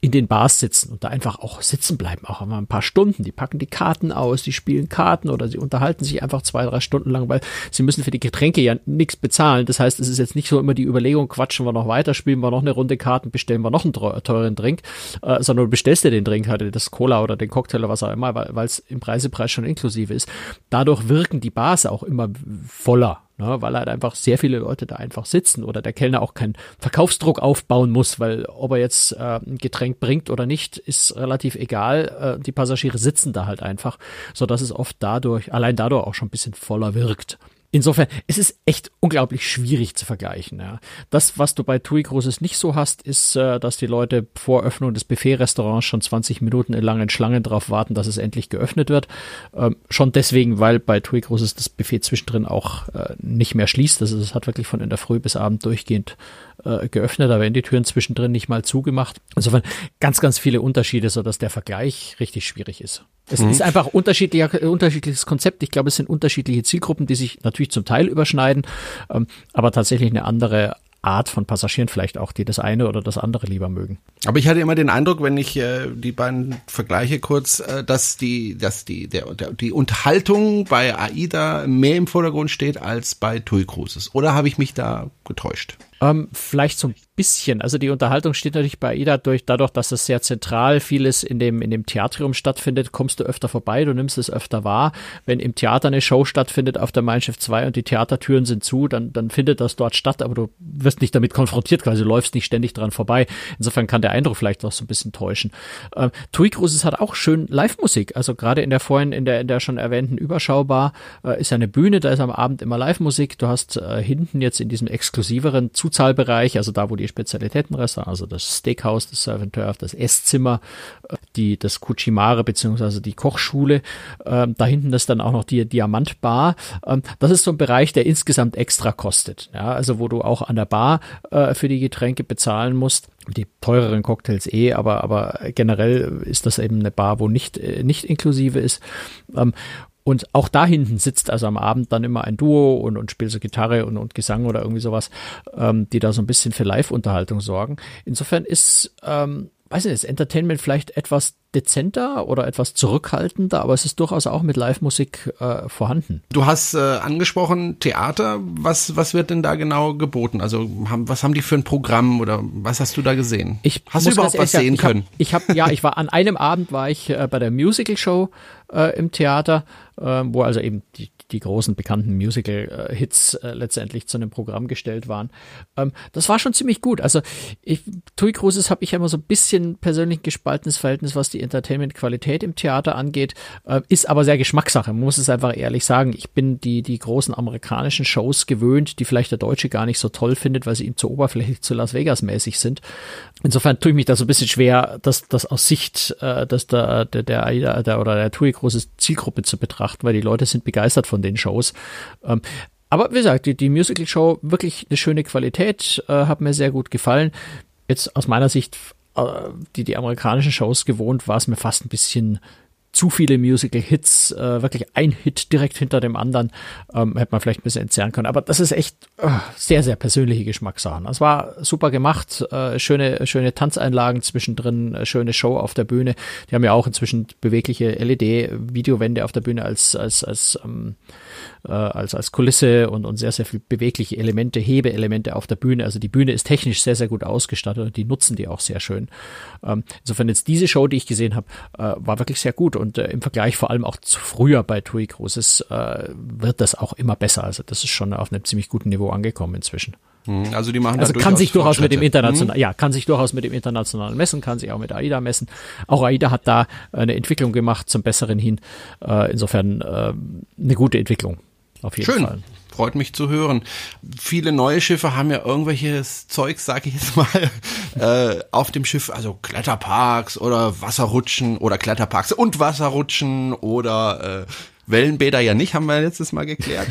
[0.01, 3.25] in den Bars sitzen und da einfach auch sitzen bleiben, auch einmal ein paar Stunden.
[3.25, 6.79] Die packen die Karten aus, die spielen Karten oder sie unterhalten sich einfach zwei, drei
[6.79, 7.41] Stunden lang, weil
[7.73, 9.67] sie müssen für die Getränke ja nichts bezahlen.
[9.67, 12.39] Das heißt, es ist jetzt nicht so immer die Überlegung, quatschen wir noch weiter, spielen
[12.39, 14.83] wir noch eine Runde Karten, bestellen wir noch einen teuren Drink,
[15.23, 18.05] äh, sondern du bestellst dir den Drink, halt das Cola oder den Cocktail oder was
[18.05, 20.29] auch immer, weil es im Preisepreis schon inklusive ist.
[20.71, 22.29] Dadurch wirken die Bars auch immer
[22.69, 26.35] voller ne, weil halt einfach sehr viele Leute da einfach sitzen oder der Kellner auch
[26.35, 31.17] keinen Verkaufsdruck aufbauen muss, weil ob er jetzt äh, ein Getränk bringt oder nicht, ist
[31.17, 32.37] relativ egal.
[32.39, 33.99] Äh, die Passagiere sitzen da halt einfach,
[34.35, 37.39] so dass es oft dadurch, allein dadurch auch schon ein bisschen voller wirkt.
[37.71, 40.59] Insofern, es ist echt unglaublich schwierig zu vergleichen.
[40.59, 40.81] Ja.
[41.11, 44.63] Das, was du bei TUI Cruises nicht so hast, ist, äh, dass die Leute vor
[44.63, 48.89] Öffnung des Buffet-Restaurants schon 20 Minuten in langen Schlangen darauf warten, dass es endlich geöffnet
[48.89, 49.07] wird.
[49.55, 54.01] Ähm, schon deswegen, weil bei TUI Cruises das Buffet zwischendrin auch äh, nicht mehr schließt.
[54.01, 56.17] Also es hat wirklich von in der Früh bis Abend durchgehend
[56.65, 59.21] äh, geöffnet, da werden die Türen zwischendrin nicht mal zugemacht.
[59.37, 59.63] Insofern
[60.01, 63.05] ganz, ganz viele Unterschiede, so dass der Vergleich richtig schwierig ist.
[63.31, 63.51] Es mhm.
[63.51, 65.63] ist einfach unterschiedlicher, unterschiedliches Konzept.
[65.63, 68.67] Ich glaube, es sind unterschiedliche Zielgruppen, die sich natürlich zum Teil überschneiden,
[69.11, 73.19] ähm, aber tatsächlich eine andere Art von Passagieren vielleicht auch, die das eine oder das
[73.19, 73.99] andere lieber mögen.
[74.27, 78.17] Aber ich hatte immer den Eindruck, wenn ich äh, die beiden vergleiche kurz, äh, dass
[78.17, 83.39] die, dass die, der, der, die Unterhaltung bei AIDA mehr im Vordergrund steht als bei
[83.39, 84.15] TUI Cruises.
[84.15, 85.79] Oder habe ich mich da getäuscht?
[86.01, 87.61] Ähm, vielleicht ein bisschen.
[87.61, 91.41] Also die Unterhaltung steht natürlich bei Ida durch, dadurch, dass es sehr zentral vieles in
[91.41, 94.93] dem, in dem Theatrium stattfindet, kommst du öfter vorbei, du nimmst es öfter wahr.
[95.27, 98.63] Wenn im Theater eine Show stattfindet auf der Mein Schiff 2 und die Theatertüren sind
[98.63, 102.37] zu, dann, dann findet das dort statt, aber du wirst nicht damit konfrontiert, quasi läufst
[102.37, 103.27] nicht ständig dran vorbei.
[103.59, 105.51] Insofern kann der Eindruck vielleicht auch so ein bisschen täuschen.
[105.97, 108.17] Ähm, Tui Cruises hat auch schön Live-Musik.
[108.17, 110.93] Also gerade in der vorhin, in der, in der schon erwähnten Überschaubar
[111.25, 113.39] äh, ist eine Bühne, da ist am Abend immer Live-Musik.
[113.39, 118.27] Du hast äh, hinten jetzt in diesem exklusiveren Zuzahlbereich, also da, wo die Spezialitätenrestaurant, also
[118.27, 120.61] das Steakhouse, das Surf and Turf, das Esszimmer,
[121.09, 123.83] äh, die, das Kuchimare beziehungsweise die Kochschule,
[124.25, 126.57] ähm, da hinten ist dann auch noch die Diamantbar.
[126.87, 130.43] Ähm, das ist so ein Bereich, der insgesamt extra kostet, ja, also wo du auch
[130.43, 135.41] an der Bar äh, für die Getränke bezahlen musst die teureren Cocktails eh, aber, aber
[135.55, 138.83] generell ist das eben eine Bar, wo nicht, äh, nicht inklusive ist.
[140.09, 143.31] Und auch da hinten sitzt also am Abend dann immer ein Duo und, und spielt
[143.31, 145.11] so Gitarre und, und Gesang oder irgendwie sowas,
[145.55, 147.77] ähm, die da so ein bisschen für Live-Unterhaltung sorgen.
[148.07, 153.85] Insofern ist ähm, weiß nicht, ist Entertainment vielleicht etwas dezenter oder etwas zurückhaltender, aber es
[153.85, 156.23] ist durchaus auch mit Live-Musik äh, vorhanden.
[156.31, 158.39] Du hast äh, angesprochen Theater.
[158.41, 160.41] Was, was wird denn da genau geboten?
[160.41, 163.59] Also haben, was haben die für ein Programm oder was hast du da gesehen?
[163.63, 165.07] Ich hast du überhaupt was sehen ich können?
[165.17, 168.31] ich habe, ja, ich war an einem Abend war ich äh, bei der Musical Show
[168.73, 169.65] äh, im Theater,
[170.01, 175.31] wo also eben die, die großen bekannten Musical-Hits äh, letztendlich zu einem Programm gestellt waren.
[175.77, 177.01] Ähm, das war schon ziemlich gut.
[177.01, 177.21] Also
[177.63, 177.83] ich,
[178.17, 182.43] Tui Cruises habe ich ja immer so ein bisschen persönlich gespaltenes Verhältnis, was die Entertainment-Qualität
[182.43, 184.93] im Theater angeht, äh, ist aber sehr Geschmackssache.
[184.93, 186.13] Man muss es einfach ehrlich sagen.
[186.17, 190.09] Ich bin die, die großen amerikanischen Shows gewöhnt, die vielleicht der Deutsche gar nicht so
[190.09, 192.81] toll findet, weil sie ihm zu oberflächlich zu Las Vegas mäßig sind.
[193.43, 196.67] Insofern tue ich mich da so ein bisschen schwer, das, das aus Sicht äh, dass
[196.67, 200.65] der, der, der der, oder der TUI Cruises Zielgruppe zu betrachten, weil die Leute sind
[200.65, 201.73] begeistert von den Shows.
[202.25, 202.43] Ähm,
[202.91, 206.91] aber wie gesagt, die, die Musical-Show wirklich eine schöne Qualität, äh, hat mir sehr gut
[206.91, 207.33] gefallen.
[207.89, 208.79] Jetzt aus meiner Sicht,
[209.15, 209.23] äh,
[209.77, 212.41] die die amerikanischen Shows gewohnt, war es mir fast ein bisschen
[212.93, 216.51] zu viele Musical-Hits, äh, wirklich ein Hit direkt hinter dem anderen,
[216.95, 218.27] ähm, hätte man vielleicht ein bisschen entzerren können.
[218.27, 221.07] Aber das ist echt äh, sehr, sehr persönliche Geschmackssachen.
[221.07, 226.15] Es war super gemacht, äh, schöne, schöne Tanzeinlagen zwischendrin, äh, schöne Show auf der Bühne.
[226.51, 230.97] Die haben ja auch inzwischen bewegliche LED-Videowände auf der Bühne als, als, als ähm,
[231.67, 235.85] äh, als, als Kulisse und, und sehr, sehr viel bewegliche Elemente, Hebeelemente auf der Bühne.
[235.85, 238.81] Also die Bühne ist technisch sehr, sehr gut ausgestattet und die nutzen die auch sehr
[238.81, 239.09] schön.
[239.63, 241.47] Ähm, insofern jetzt diese Show, die ich gesehen habe,
[241.79, 244.81] äh, war wirklich sehr gut und äh, im Vergleich vor allem auch zu früher bei
[244.81, 247.45] TUI Cruises äh, wird das auch immer besser.
[247.45, 249.97] Also das ist schon auf einem ziemlich guten Niveau angekommen inzwischen.
[250.29, 252.61] Hm, also die machen also kann sich durchaus mit dem internationalen, hm?
[252.61, 255.49] ja, kann sich durchaus mit dem internationalen messen, kann sich auch mit AIDA messen.
[255.87, 258.61] Auch AIDA hat da eine Entwicklung gemacht zum Besseren hin.
[259.03, 260.13] Äh, insofern äh,
[260.63, 261.39] eine gute Entwicklung.
[261.81, 262.27] Auf jeden Schön.
[262.27, 262.43] Fall.
[262.71, 263.63] Freut mich zu hören.
[264.21, 267.27] Viele neue Schiffe haben ja irgendwelches Zeugs, sag ich jetzt mal,
[268.39, 274.53] äh, auf dem Schiff, also Kletterparks oder Wasserrutschen oder Kletterparks und Wasserrutschen oder äh,
[274.91, 276.89] Wellenbäder ja nicht, haben wir letztes Mal geklärt.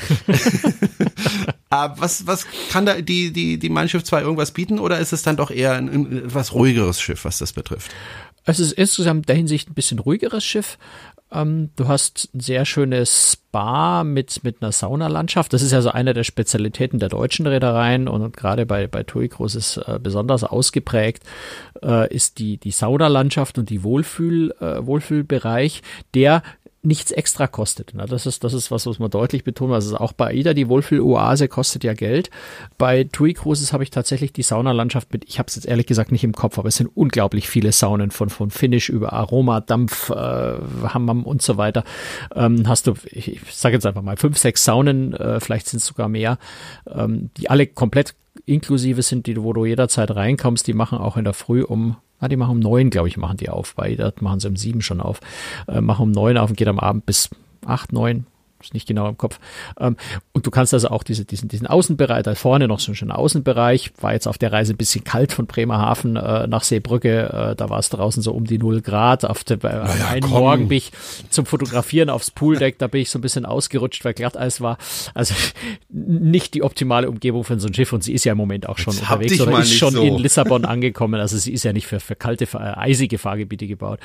[1.69, 5.13] Aber was, was kann da die, die, die Mein Schiff 2 irgendwas bieten oder ist
[5.13, 7.91] es dann doch eher ein, ein etwas ruhigeres Schiff, was das betrifft?
[8.45, 10.77] Es ist insgesamt in der Hinsicht ein bisschen ruhigeres Schiff.
[11.31, 15.51] Ähm, du hast ein sehr schönes Spa mit, mit einer Saunalandschaft.
[15.51, 19.03] Das ist ja so eine der Spezialitäten der deutschen Reedereien und, und gerade bei, bei
[19.03, 21.23] TUI Cruises äh, besonders ausgeprägt
[21.83, 25.81] äh, ist die, die Saunalandschaft und die Wohlfühl, äh, Wohlfühlbereich,
[26.13, 26.41] der
[26.87, 27.93] nichts extra kostet.
[27.93, 29.83] Das ist, das ist was, was man deutlich betonen muss.
[29.85, 32.29] Also auch bei AIDA, die Wohlfühl-Oase kostet ja Geld.
[32.77, 36.11] Bei TUI Cruises habe ich tatsächlich die Saunalandschaft mit, ich habe es jetzt ehrlich gesagt
[36.11, 40.09] nicht im Kopf, aber es sind unglaublich viele Saunen von, von Finish über Aroma, Dampf,
[40.09, 41.83] äh, Hammam und so weiter.
[42.33, 45.79] Ähm, hast du, ich, ich sage jetzt einfach mal, fünf, sechs Saunen, äh, vielleicht sind
[45.79, 46.39] es sogar mehr,
[46.89, 50.67] ähm, die alle komplett inklusive sind, die, wo du jederzeit reinkommst.
[50.67, 53.37] Die machen auch in der Früh um Ah, die machen um neun, glaube ich, machen
[53.37, 53.75] die auf.
[53.75, 55.19] Bei dort machen sie um sieben schon auf.
[55.67, 57.29] Äh, machen um neun auf und geht am Abend bis
[57.65, 58.25] acht, neun,
[58.61, 59.39] ist nicht genau im Kopf.
[59.79, 59.97] Ähm,
[60.33, 63.11] und du kannst also auch diese, diesen, diesen Außenbereich, da vorne noch so einen schönen
[63.11, 67.55] Außenbereich, war jetzt auf der Reise ein bisschen kalt von Bremerhaven äh, nach Seebrücke, äh,
[67.55, 69.25] da war es draußen so um die null Grad.
[69.25, 70.31] Auf der, äh, naja, einen komm.
[70.31, 70.91] Morgen bin ich
[71.29, 74.77] zum Fotografieren aufs Pooldeck, da bin ich so ein bisschen ausgerutscht, weil Glatteis war.
[75.13, 75.33] Also
[75.89, 78.77] nicht die optimale Umgebung für so ein Schiff und sie ist ja im Moment auch
[78.77, 80.01] schon jetzt unterwegs oder ist schon so.
[80.01, 81.19] in Lissabon angekommen.
[81.19, 83.99] Also sie ist ja nicht für, für kalte, für eisige Fahrgebiete gebaut.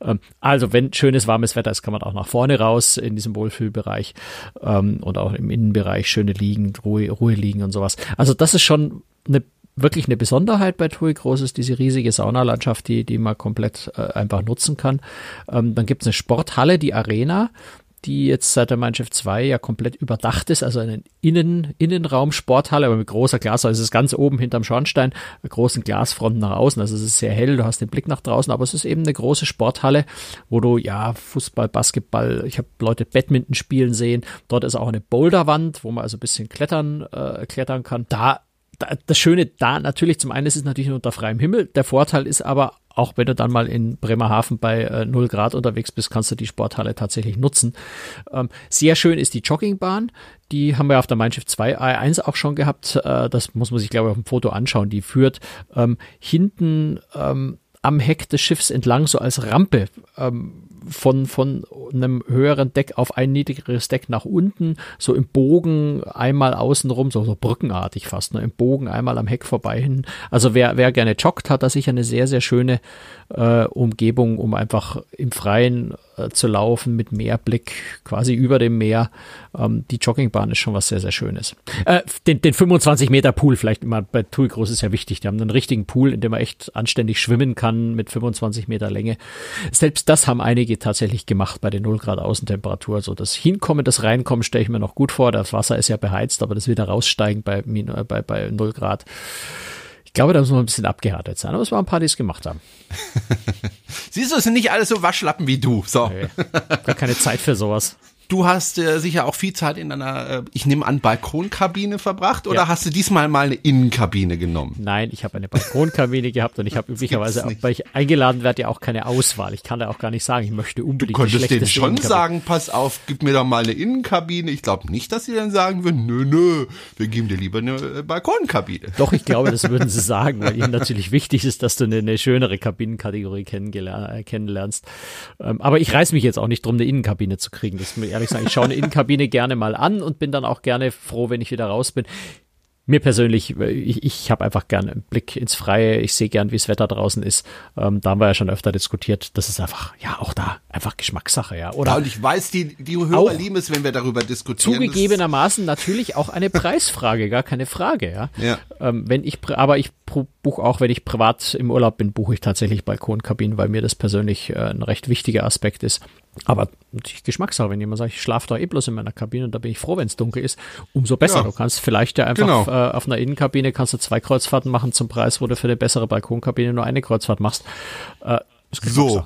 [0.00, 3.34] Ähm, also wenn schönes, warmes Wetter ist, kann man auch nach vorne raus in diesem
[3.36, 3.97] Wohlfühlbereich.
[3.98, 4.14] Bereich
[4.62, 7.96] ähm, und auch im Innenbereich schöne Liegen, Ruhe, Ruhe liegen und sowas.
[8.16, 9.42] Also das ist schon eine
[9.76, 14.12] wirklich eine Besonderheit bei TUI Groß ist diese riesige Saunalandschaft, die, die man komplett äh,
[14.12, 15.00] einfach nutzen kann.
[15.48, 17.50] Ähm, dann gibt es eine Sporthalle, die Arena
[18.04, 22.86] die jetzt seit der Mein Schiff 2 ja komplett überdacht ist, also eine Innen, Innenraum-Sporthalle,
[22.86, 26.56] aber mit großer Glas, also es ist ganz oben hinterm Schornstein, mit großen Glasfronten nach
[26.56, 28.84] außen, also es ist sehr hell, du hast den Blick nach draußen, aber es ist
[28.84, 30.04] eben eine große Sporthalle,
[30.48, 35.00] wo du, ja, Fußball, Basketball, ich habe Leute Badminton spielen sehen, dort ist auch eine
[35.00, 38.06] Boulderwand, wo man also ein bisschen klettern, äh, klettern kann.
[38.08, 38.40] Da
[39.06, 41.66] das Schöne da natürlich, zum einen ist es natürlich unter freiem Himmel.
[41.66, 45.54] Der Vorteil ist aber auch wenn du dann mal in Bremerhaven bei äh, 0 Grad
[45.54, 47.74] unterwegs bist, kannst du die Sporthalle tatsächlich nutzen.
[48.32, 50.10] Ähm, sehr schön ist die Joggingbahn.
[50.50, 52.96] Die haben wir auf der Mein Schiff 2 A1 auch schon gehabt.
[52.96, 54.90] Äh, das muss man sich, glaube ich, auf dem Foto anschauen.
[54.90, 55.38] Die führt
[55.76, 62.22] ähm, hinten ähm, am Heck des Schiffs entlang, so als Rampe ähm, von, von einem
[62.26, 67.36] höheren Deck auf ein niedrigeres Deck nach unten, so im Bogen einmal außenrum, so, so
[67.38, 70.06] brückenartig fast, ne, im Bogen einmal am Heck vorbei hin.
[70.30, 72.80] Also wer, wer gerne joggt, hat da sicher eine sehr, sehr schöne
[73.30, 77.72] äh, Umgebung, um einfach im Freien äh, zu laufen mit Meerblick
[78.04, 79.10] quasi über dem Meer.
[79.56, 81.56] Ähm, die Joggingbahn ist schon was sehr, sehr Schönes.
[81.84, 85.20] Äh, den, den 25 Meter Pool vielleicht immer bei Tui Groß ist ja wichtig.
[85.20, 88.90] Die haben einen richtigen Pool, in dem man echt anständig schwimmen kann mit 25 Meter
[88.90, 89.16] Länge.
[89.72, 93.00] Selbst das haben einige tatsächlich gemacht bei den 0 Grad Außentemperatur.
[93.02, 95.32] So das Hinkommen, das Reinkommen stelle ich mir noch gut vor.
[95.32, 99.04] Das Wasser ist ja beheizt, aber das wieder raussteigen bei, äh, bei, bei 0 Grad.
[100.08, 102.06] Ich glaube, da muss man ein bisschen abgehärtet sein, aber es waren ein paar, die
[102.06, 102.62] es gemacht haben.
[104.10, 105.84] Siehst du, es sind nicht alle so Waschlappen wie du.
[105.86, 106.08] So.
[106.08, 106.28] Nee,
[106.86, 107.96] gar keine Zeit für sowas.
[108.28, 112.46] Du hast äh, sicher auch viel Zeit in einer, äh, ich nehme an, Balkonkabine verbracht
[112.46, 112.68] oder ja.
[112.68, 114.76] hast du diesmal mal eine Innenkabine genommen?
[114.78, 118.62] Nein, ich habe eine Balkonkabine gehabt und ich habe üblicherweise, auch, weil ich eingeladen werde,
[118.62, 119.54] ja auch keine Auswahl.
[119.54, 122.42] Ich kann da auch gar nicht sagen, ich möchte unbedingt Du konntest denen schon sagen,
[122.44, 124.50] pass auf, gib mir doch mal eine Innenkabine.
[124.50, 126.66] Ich glaube nicht, dass sie dann sagen würden, nö, nö,
[126.98, 128.88] wir geben dir lieber eine äh, Balkonkabine.
[128.98, 131.96] Doch, ich glaube, das würden sie sagen, weil ihnen natürlich wichtig ist, dass du eine,
[131.96, 134.84] eine schönere Kabinenkategorie äh, kennenlernst.
[135.40, 137.78] Ähm, aber ich reiß mich jetzt auch nicht drum, eine Innenkabine zu kriegen.
[137.78, 140.62] Das ist ehrlich sagen, ich schaue eine Innenkabine gerne mal an und bin dann auch
[140.62, 142.04] gerne froh, wenn ich wieder raus bin
[142.88, 146.00] mir persönlich, ich, ich habe einfach gerne einen Blick ins Freie.
[146.00, 147.46] Ich sehe gern, wie das Wetter draußen ist.
[147.76, 149.36] Ähm, da haben wir ja schon öfter diskutiert.
[149.36, 151.74] Das ist einfach, ja, auch da einfach Geschmackssache, ja.
[151.74, 154.76] Oder ja, und ich weiß, die, die Hörer lieben es, wenn wir darüber diskutieren.
[154.76, 158.30] Zugegebenermaßen natürlich auch eine Preisfrage, gar keine Frage, ja.
[158.38, 158.58] ja.
[158.80, 162.40] Ähm, wenn ich, aber ich buche auch, wenn ich privat im Urlaub bin, buche ich
[162.40, 166.00] tatsächlich Balkonkabinen, weil mir das persönlich äh, ein recht wichtiger Aspekt ist.
[166.46, 169.58] Aber natürlich Geschmackssache, wenn jemand sagt, ich schlafe da eh bloß in meiner Kabine, da
[169.58, 170.58] bin ich froh, wenn es dunkel ist,
[170.92, 171.38] umso besser.
[171.38, 171.42] Ja.
[171.44, 172.66] Du kannst vielleicht ja einfach genau.
[172.66, 175.76] äh, auf einer Innenkabine kannst du zwei Kreuzfahrten machen zum Preis, wo du für eine
[175.76, 177.64] bessere Balkonkabine nur eine Kreuzfahrt machst.
[178.20, 178.38] Äh.
[178.82, 179.24] So.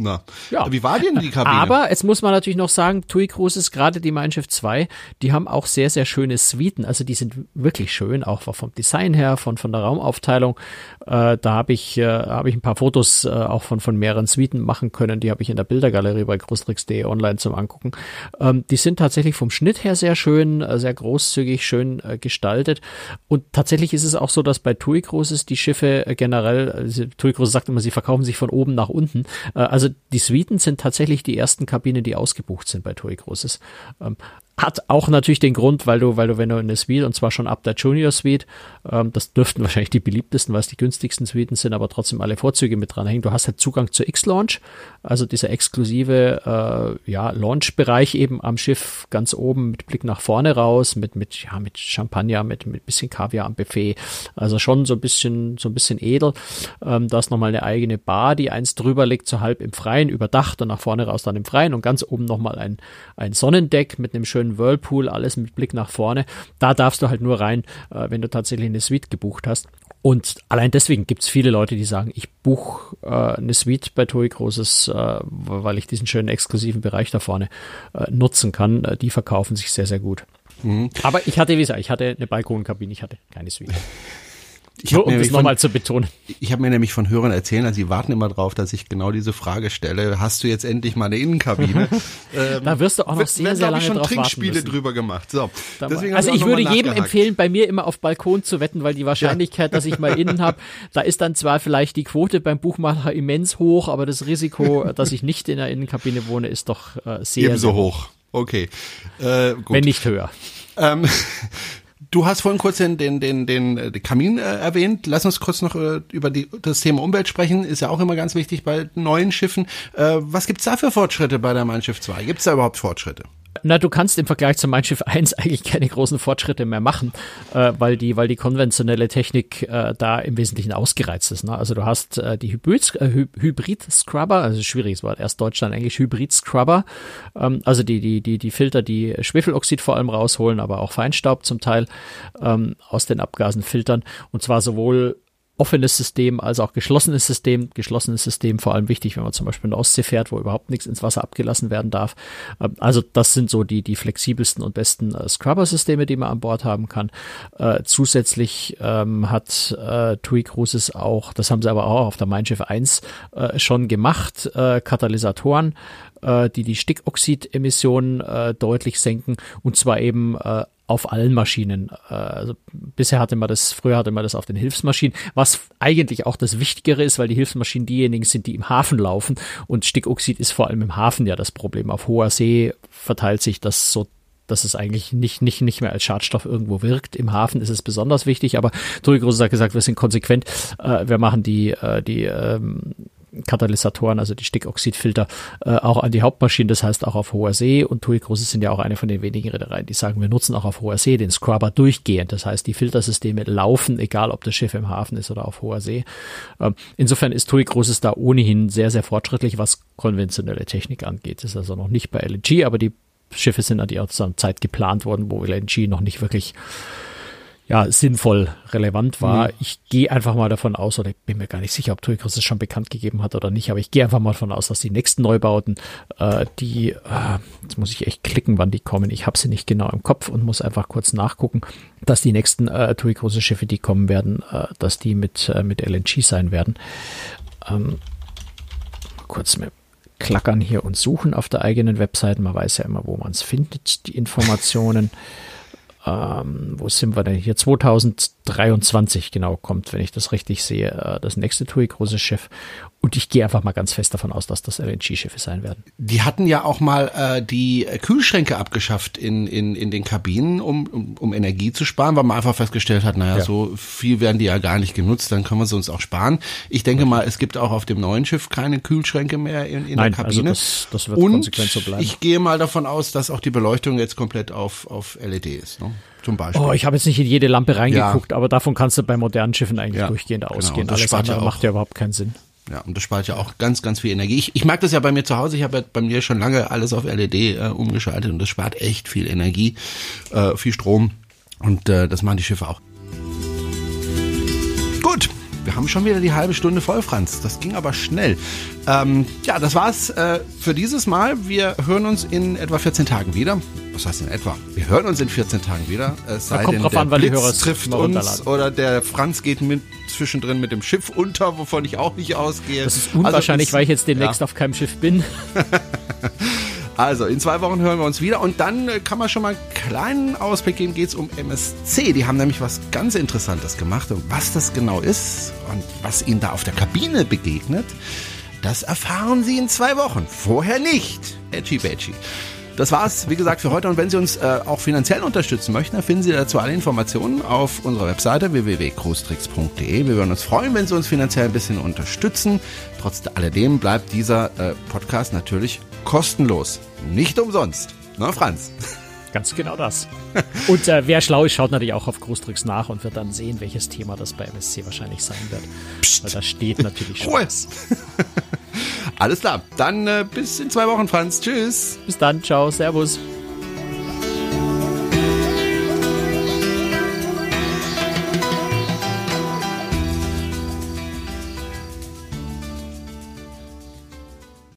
[0.00, 0.70] Na, ja.
[0.70, 1.56] wie war denn die Kabine?
[1.56, 4.88] Aber jetzt muss man natürlich noch sagen, TUI Cruises, gerade die Mein Schiff 2,
[5.22, 6.84] die haben auch sehr, sehr schöne Suiten.
[6.84, 10.58] Also die sind wirklich schön, auch vom Design her, von, von der Raumaufteilung.
[11.06, 14.26] Äh, da habe ich, äh, hab ich ein paar Fotos äh, auch von, von mehreren
[14.26, 15.20] Suiten machen können.
[15.20, 17.92] Die habe ich in der Bildergalerie bei großtricks.de online zum Angucken.
[18.40, 22.80] Ähm, die sind tatsächlich vom Schnitt her sehr schön, äh, sehr großzügig, schön äh, gestaltet.
[23.26, 27.04] Und tatsächlich ist es auch so, dass bei TUI Cruises die Schiffe äh, generell, also
[27.16, 29.24] TUI Cruises sagt immer, sie verkaufen sich von oben nach unten.
[29.54, 33.60] also die Suiten sind tatsächlich die ersten Kabinen, die ausgebucht sind bei TUI Cruises.
[34.00, 34.16] Ähm,
[34.58, 37.30] hat auch natürlich den Grund, weil du, weil du, wenn du eine Suite, und zwar
[37.30, 38.46] schon ab der Junior Suite,
[38.90, 42.36] ähm, das dürften wahrscheinlich die beliebtesten, weil es die günstigsten Suiten sind, aber trotzdem alle
[42.36, 43.22] Vorzüge mit dran hängen.
[43.22, 44.60] Du hast halt Zugang zur X-Launch,
[45.04, 50.52] also dieser exklusive, äh, ja, Launch-Bereich eben am Schiff ganz oben mit Blick nach vorne
[50.56, 53.94] raus, mit, mit, ja, mit Champagner, mit, mit bisschen Kaviar am Buffet.
[54.34, 56.32] Also schon so ein bisschen, so ein bisschen edel.
[56.84, 60.08] Ähm, da ist nochmal eine eigene Bar, die eins drüber liegt, so halb im Freien,
[60.08, 62.78] überdacht und nach vorne raus dann im Freien und ganz oben nochmal ein,
[63.16, 66.24] ein Sonnendeck mit einem schönen schönen Whirlpool, alles mit Blick nach vorne.
[66.58, 69.68] Da darfst du halt nur rein, äh, wenn du tatsächlich eine Suite gebucht hast.
[70.00, 74.04] Und allein deswegen gibt es viele Leute, die sagen, ich buche äh, eine Suite bei
[74.04, 77.48] TUI Großes, äh, weil ich diesen schönen exklusiven Bereich da vorne
[77.94, 78.84] äh, nutzen kann.
[78.84, 80.24] Äh, die verkaufen sich sehr, sehr gut.
[80.62, 80.90] Mhm.
[81.02, 83.72] Aber ich hatte, wie gesagt, ich hatte eine Balkonkabine, ich hatte keine Suite.
[84.82, 86.08] Ich Nur, um das nochmal zu betonen.
[86.40, 89.10] Ich habe mir nämlich von Hörern erzählt, also sie warten immer drauf, dass ich genau
[89.10, 90.20] diese Frage stelle.
[90.20, 91.88] Hast du jetzt endlich mal eine Innenkabine?
[92.36, 95.30] ähm, da wirst du auch noch sehr, werden, sehr lange schon drauf Trinkspiele drüber gemacht.
[95.30, 98.94] So, deswegen also ich würde jedem empfehlen, bei mir immer auf Balkon zu wetten, weil
[98.94, 99.78] die Wahrscheinlichkeit, ja.
[99.78, 100.58] dass ich mal innen habe,
[100.92, 105.10] da ist dann zwar vielleicht die Quote beim Buchmacher immens hoch, aber das Risiko, dass
[105.10, 108.08] ich nicht in der Innenkabine wohne, ist doch äh, sehr, Ebenso sehr hoch.
[108.30, 108.68] Okay.
[109.18, 109.70] Äh, gut.
[109.70, 110.30] Wenn nicht höher.
[110.76, 111.06] Ähm,
[112.10, 115.06] Du hast vorhin kurz den, den, den, den Kamin äh, erwähnt.
[115.06, 117.64] Lass uns kurz noch äh, über die, das Thema Umwelt sprechen.
[117.64, 119.66] Ist ja auch immer ganz wichtig bei neuen Schiffen.
[119.92, 122.24] Äh, was gibt's da für Fortschritte bei der Mein Schiff 2?
[122.24, 123.24] Gibt's da überhaupt Fortschritte?
[123.62, 127.12] Na, du kannst im Vergleich zum Mein Schiff 1 eigentlich keine großen Fortschritte mehr machen,
[127.54, 131.44] äh, weil die, weil die konventionelle Technik äh, da im Wesentlichen ausgereizt ist.
[131.44, 131.56] Ne?
[131.56, 135.98] Also du hast äh, die äh, Hybrid Scrubber, also schwieriges Wort, erst Deutsch, dann Englisch
[135.98, 136.84] Hybrid Scrubber,
[137.36, 141.44] ähm, also die, die, die, die Filter, die Schwefeloxid vor allem rausholen, aber auch Feinstaub
[141.44, 141.86] zum Teil
[142.40, 144.04] ähm, aus den Abgasen filtern.
[144.30, 145.16] Und zwar sowohl
[145.58, 147.70] offenes System als auch geschlossenes System.
[147.74, 150.70] Geschlossenes System vor allem wichtig, wenn man zum Beispiel in der Ostsee fährt, wo überhaupt
[150.70, 152.14] nichts ins Wasser abgelassen werden darf.
[152.60, 156.40] Ähm, also das sind so die, die flexibelsten und besten äh, Scrubber-Systeme, die man an
[156.40, 157.10] Bord haben kann.
[157.58, 162.26] Äh, zusätzlich ähm, hat äh, TUI Cruises auch, das haben sie aber auch auf der
[162.26, 165.74] Mein Schiff 1 äh, schon gemacht, Katalysatoren,
[166.22, 171.90] die die Stickoxidemissionen äh, deutlich senken und zwar eben äh, auf allen Maschinen.
[172.10, 176.26] Äh, also bisher hatte man das, früher hatte man das auf den Hilfsmaschinen, was eigentlich
[176.26, 179.36] auch das Wichtigere ist, weil die Hilfsmaschinen diejenigen sind, die im Hafen laufen
[179.68, 181.90] und Stickoxid ist vor allem im Hafen ja das Problem.
[181.90, 184.08] Auf hoher See verteilt sich das so
[184.48, 187.16] dass es eigentlich nicht, nicht, nicht mehr als Schadstoff irgendwo wirkt.
[187.16, 188.70] Im Hafen ist es besonders wichtig, aber
[189.02, 190.46] Toni Groß hat gesagt, wir sind konsequent.
[190.78, 192.94] Äh, wir machen die, äh, die ähm,
[193.44, 195.26] Katalysatoren, also die Stickoxidfilter,
[195.64, 197.84] äh, auch an die Hauptmaschinen, das heißt auch auf hoher See.
[197.84, 200.54] Und TUI Cruise sind ja auch eine von den wenigen Reedereien, die sagen, wir nutzen
[200.54, 202.32] auch auf hoher See den Scrubber durchgehend.
[202.32, 205.80] Das heißt, die Filtersysteme laufen, egal ob das Schiff im Hafen ist oder auf hoher
[205.80, 206.04] See.
[206.60, 211.42] Ähm, insofern ist TUI Cruises da ohnehin sehr, sehr fortschrittlich, was konventionelle Technik angeht.
[211.42, 212.92] Das ist also noch nicht bei LNG, aber die
[213.30, 214.00] Schiffe sind an die
[214.36, 216.54] Zeit geplant worden, wo LNG noch nicht wirklich
[217.68, 219.48] ja, sinnvoll relevant war.
[219.48, 219.54] Mhm.
[219.60, 222.16] Ich gehe einfach mal davon aus, oder ich bin mir gar nicht sicher, ob TUI
[222.24, 224.80] es schon bekannt gegeben hat oder nicht, aber ich gehe einfach mal davon aus, dass
[224.80, 225.76] die nächsten Neubauten,
[226.18, 229.10] äh, die, äh, jetzt muss ich echt klicken, wann die kommen.
[229.10, 231.60] Ich habe sie nicht genau im Kopf und muss einfach kurz nachgucken,
[232.00, 235.62] dass die nächsten äh, TUI große Schiffe, die kommen werden, äh, dass die mit, äh,
[235.62, 236.74] mit LNG sein werden.
[237.68, 237.98] Ähm,
[239.26, 239.72] kurz mit
[240.18, 242.38] klackern hier und suchen auf der eigenen Website.
[242.38, 245.10] Man weiß ja immer, wo man es findet, die Informationen.
[246.08, 247.56] Ähm, wo sind wir denn hier?
[247.56, 252.48] 2023 genau kommt, wenn ich das richtig sehe, äh, das nächste TUI große Schiff.
[253.00, 255.84] Und ich gehe einfach mal ganz fest davon aus, dass das LNG-Schiffe sein werden.
[255.98, 260.86] Die hatten ja auch mal äh, die Kühlschränke abgeschafft in, in, in den Kabinen, um,
[260.88, 263.44] um, um Energie zu sparen, weil man einfach festgestellt hat, naja, ja.
[263.44, 266.40] so viel werden die ja gar nicht genutzt, dann können wir sie uns auch sparen.
[266.70, 269.94] Ich denke mal, es gibt auch auf dem neuen Schiff keine Kühlschränke mehr in, in
[269.94, 270.50] Nein, der Kabine.
[270.50, 272.02] Also das, das wird Und konsequent so bleiben.
[272.02, 275.80] Ich gehe mal davon aus, dass auch die Beleuchtung jetzt komplett auf, auf LED ist.
[275.80, 275.92] Ne?
[276.24, 276.66] Zum Beispiel.
[276.66, 278.36] Oh, ich habe jetzt nicht in jede Lampe reingeguckt, ja.
[278.36, 280.90] aber davon kannst du bei modernen Schiffen eigentlich ja, durchgehend genau, ausgehen.
[280.90, 282.34] Alles andere macht ja überhaupt keinen Sinn.
[282.70, 284.36] Ja, und das spart ja auch ganz, ganz viel Energie.
[284.36, 285.56] Ich, ich mag das ja bei mir zu Hause.
[285.56, 288.80] Ich habe ja bei mir schon lange alles auf LED äh, umgeschaltet und das spart
[288.80, 289.74] echt viel Energie,
[290.30, 291.12] äh, viel Strom.
[291.60, 292.80] Und äh, das machen die Schiffe auch.
[295.68, 297.42] Wir haben schon wieder die halbe Stunde voll, Franz.
[297.42, 298.38] Das ging aber schnell.
[298.86, 301.46] Ähm, ja, das war's äh, für dieses Mal.
[301.46, 303.60] Wir hören uns in etwa 14 Tagen wieder.
[303.92, 304.56] Was heißt in etwa?
[304.74, 306.16] Wir hören uns in 14 Tagen wieder.
[306.26, 309.02] Es sei kommt denn, drauf der an, weil Blitz die Hörer trifft uns oder der
[309.02, 312.84] Franz geht mit, zwischendrin mit dem Schiff unter, wovon ich auch nicht ausgehe.
[312.84, 314.44] Das ist unwahrscheinlich, also, weil ich jetzt demnächst ja.
[314.44, 315.22] auf keinem Schiff bin.
[316.98, 319.54] Also, in zwei Wochen hören wir uns wieder und dann äh, kann man schon mal
[319.54, 322.12] einen kleinen Ausblick geben, geht es um MSC.
[322.12, 326.40] Die haben nämlich was ganz Interessantes gemacht und was das genau ist und was ihnen
[326.40, 327.86] da auf der Kabine begegnet,
[328.62, 330.26] das erfahren Sie in zwei Wochen.
[330.28, 331.36] Vorher nicht.
[331.52, 332.14] Edgy Badgy.
[332.78, 333.88] Das war's, wie gesagt, für heute.
[333.88, 337.42] Und wenn Sie uns äh, auch finanziell unterstützen möchten, dann finden Sie dazu alle Informationen
[337.42, 340.06] auf unserer Webseite www.cruestricks.de.
[340.06, 342.60] Wir würden uns freuen, wenn Sie uns finanziell ein bisschen unterstützen.
[343.00, 346.78] Trotz alledem bleibt dieser äh, Podcast natürlich kostenlos.
[347.10, 347.96] Nicht umsonst.
[348.16, 348.70] Na, Franz?
[349.32, 350.08] Ganz genau das.
[350.68, 353.60] Und äh, wer schlau ist, schaut natürlich auch auf Großtricks nach und wird dann sehen,
[353.60, 355.62] welches Thema das bei MSC wahrscheinlich sein wird.
[356.00, 356.24] Psst.
[356.24, 357.34] Weil da steht natürlich schon.
[359.18, 359.62] Alles klar.
[359.76, 361.40] Dann äh, bis in zwei Wochen, Franz.
[361.40, 361.98] Tschüss.
[362.06, 362.42] Bis dann.
[362.42, 362.70] Ciao.
[362.70, 363.18] Servus.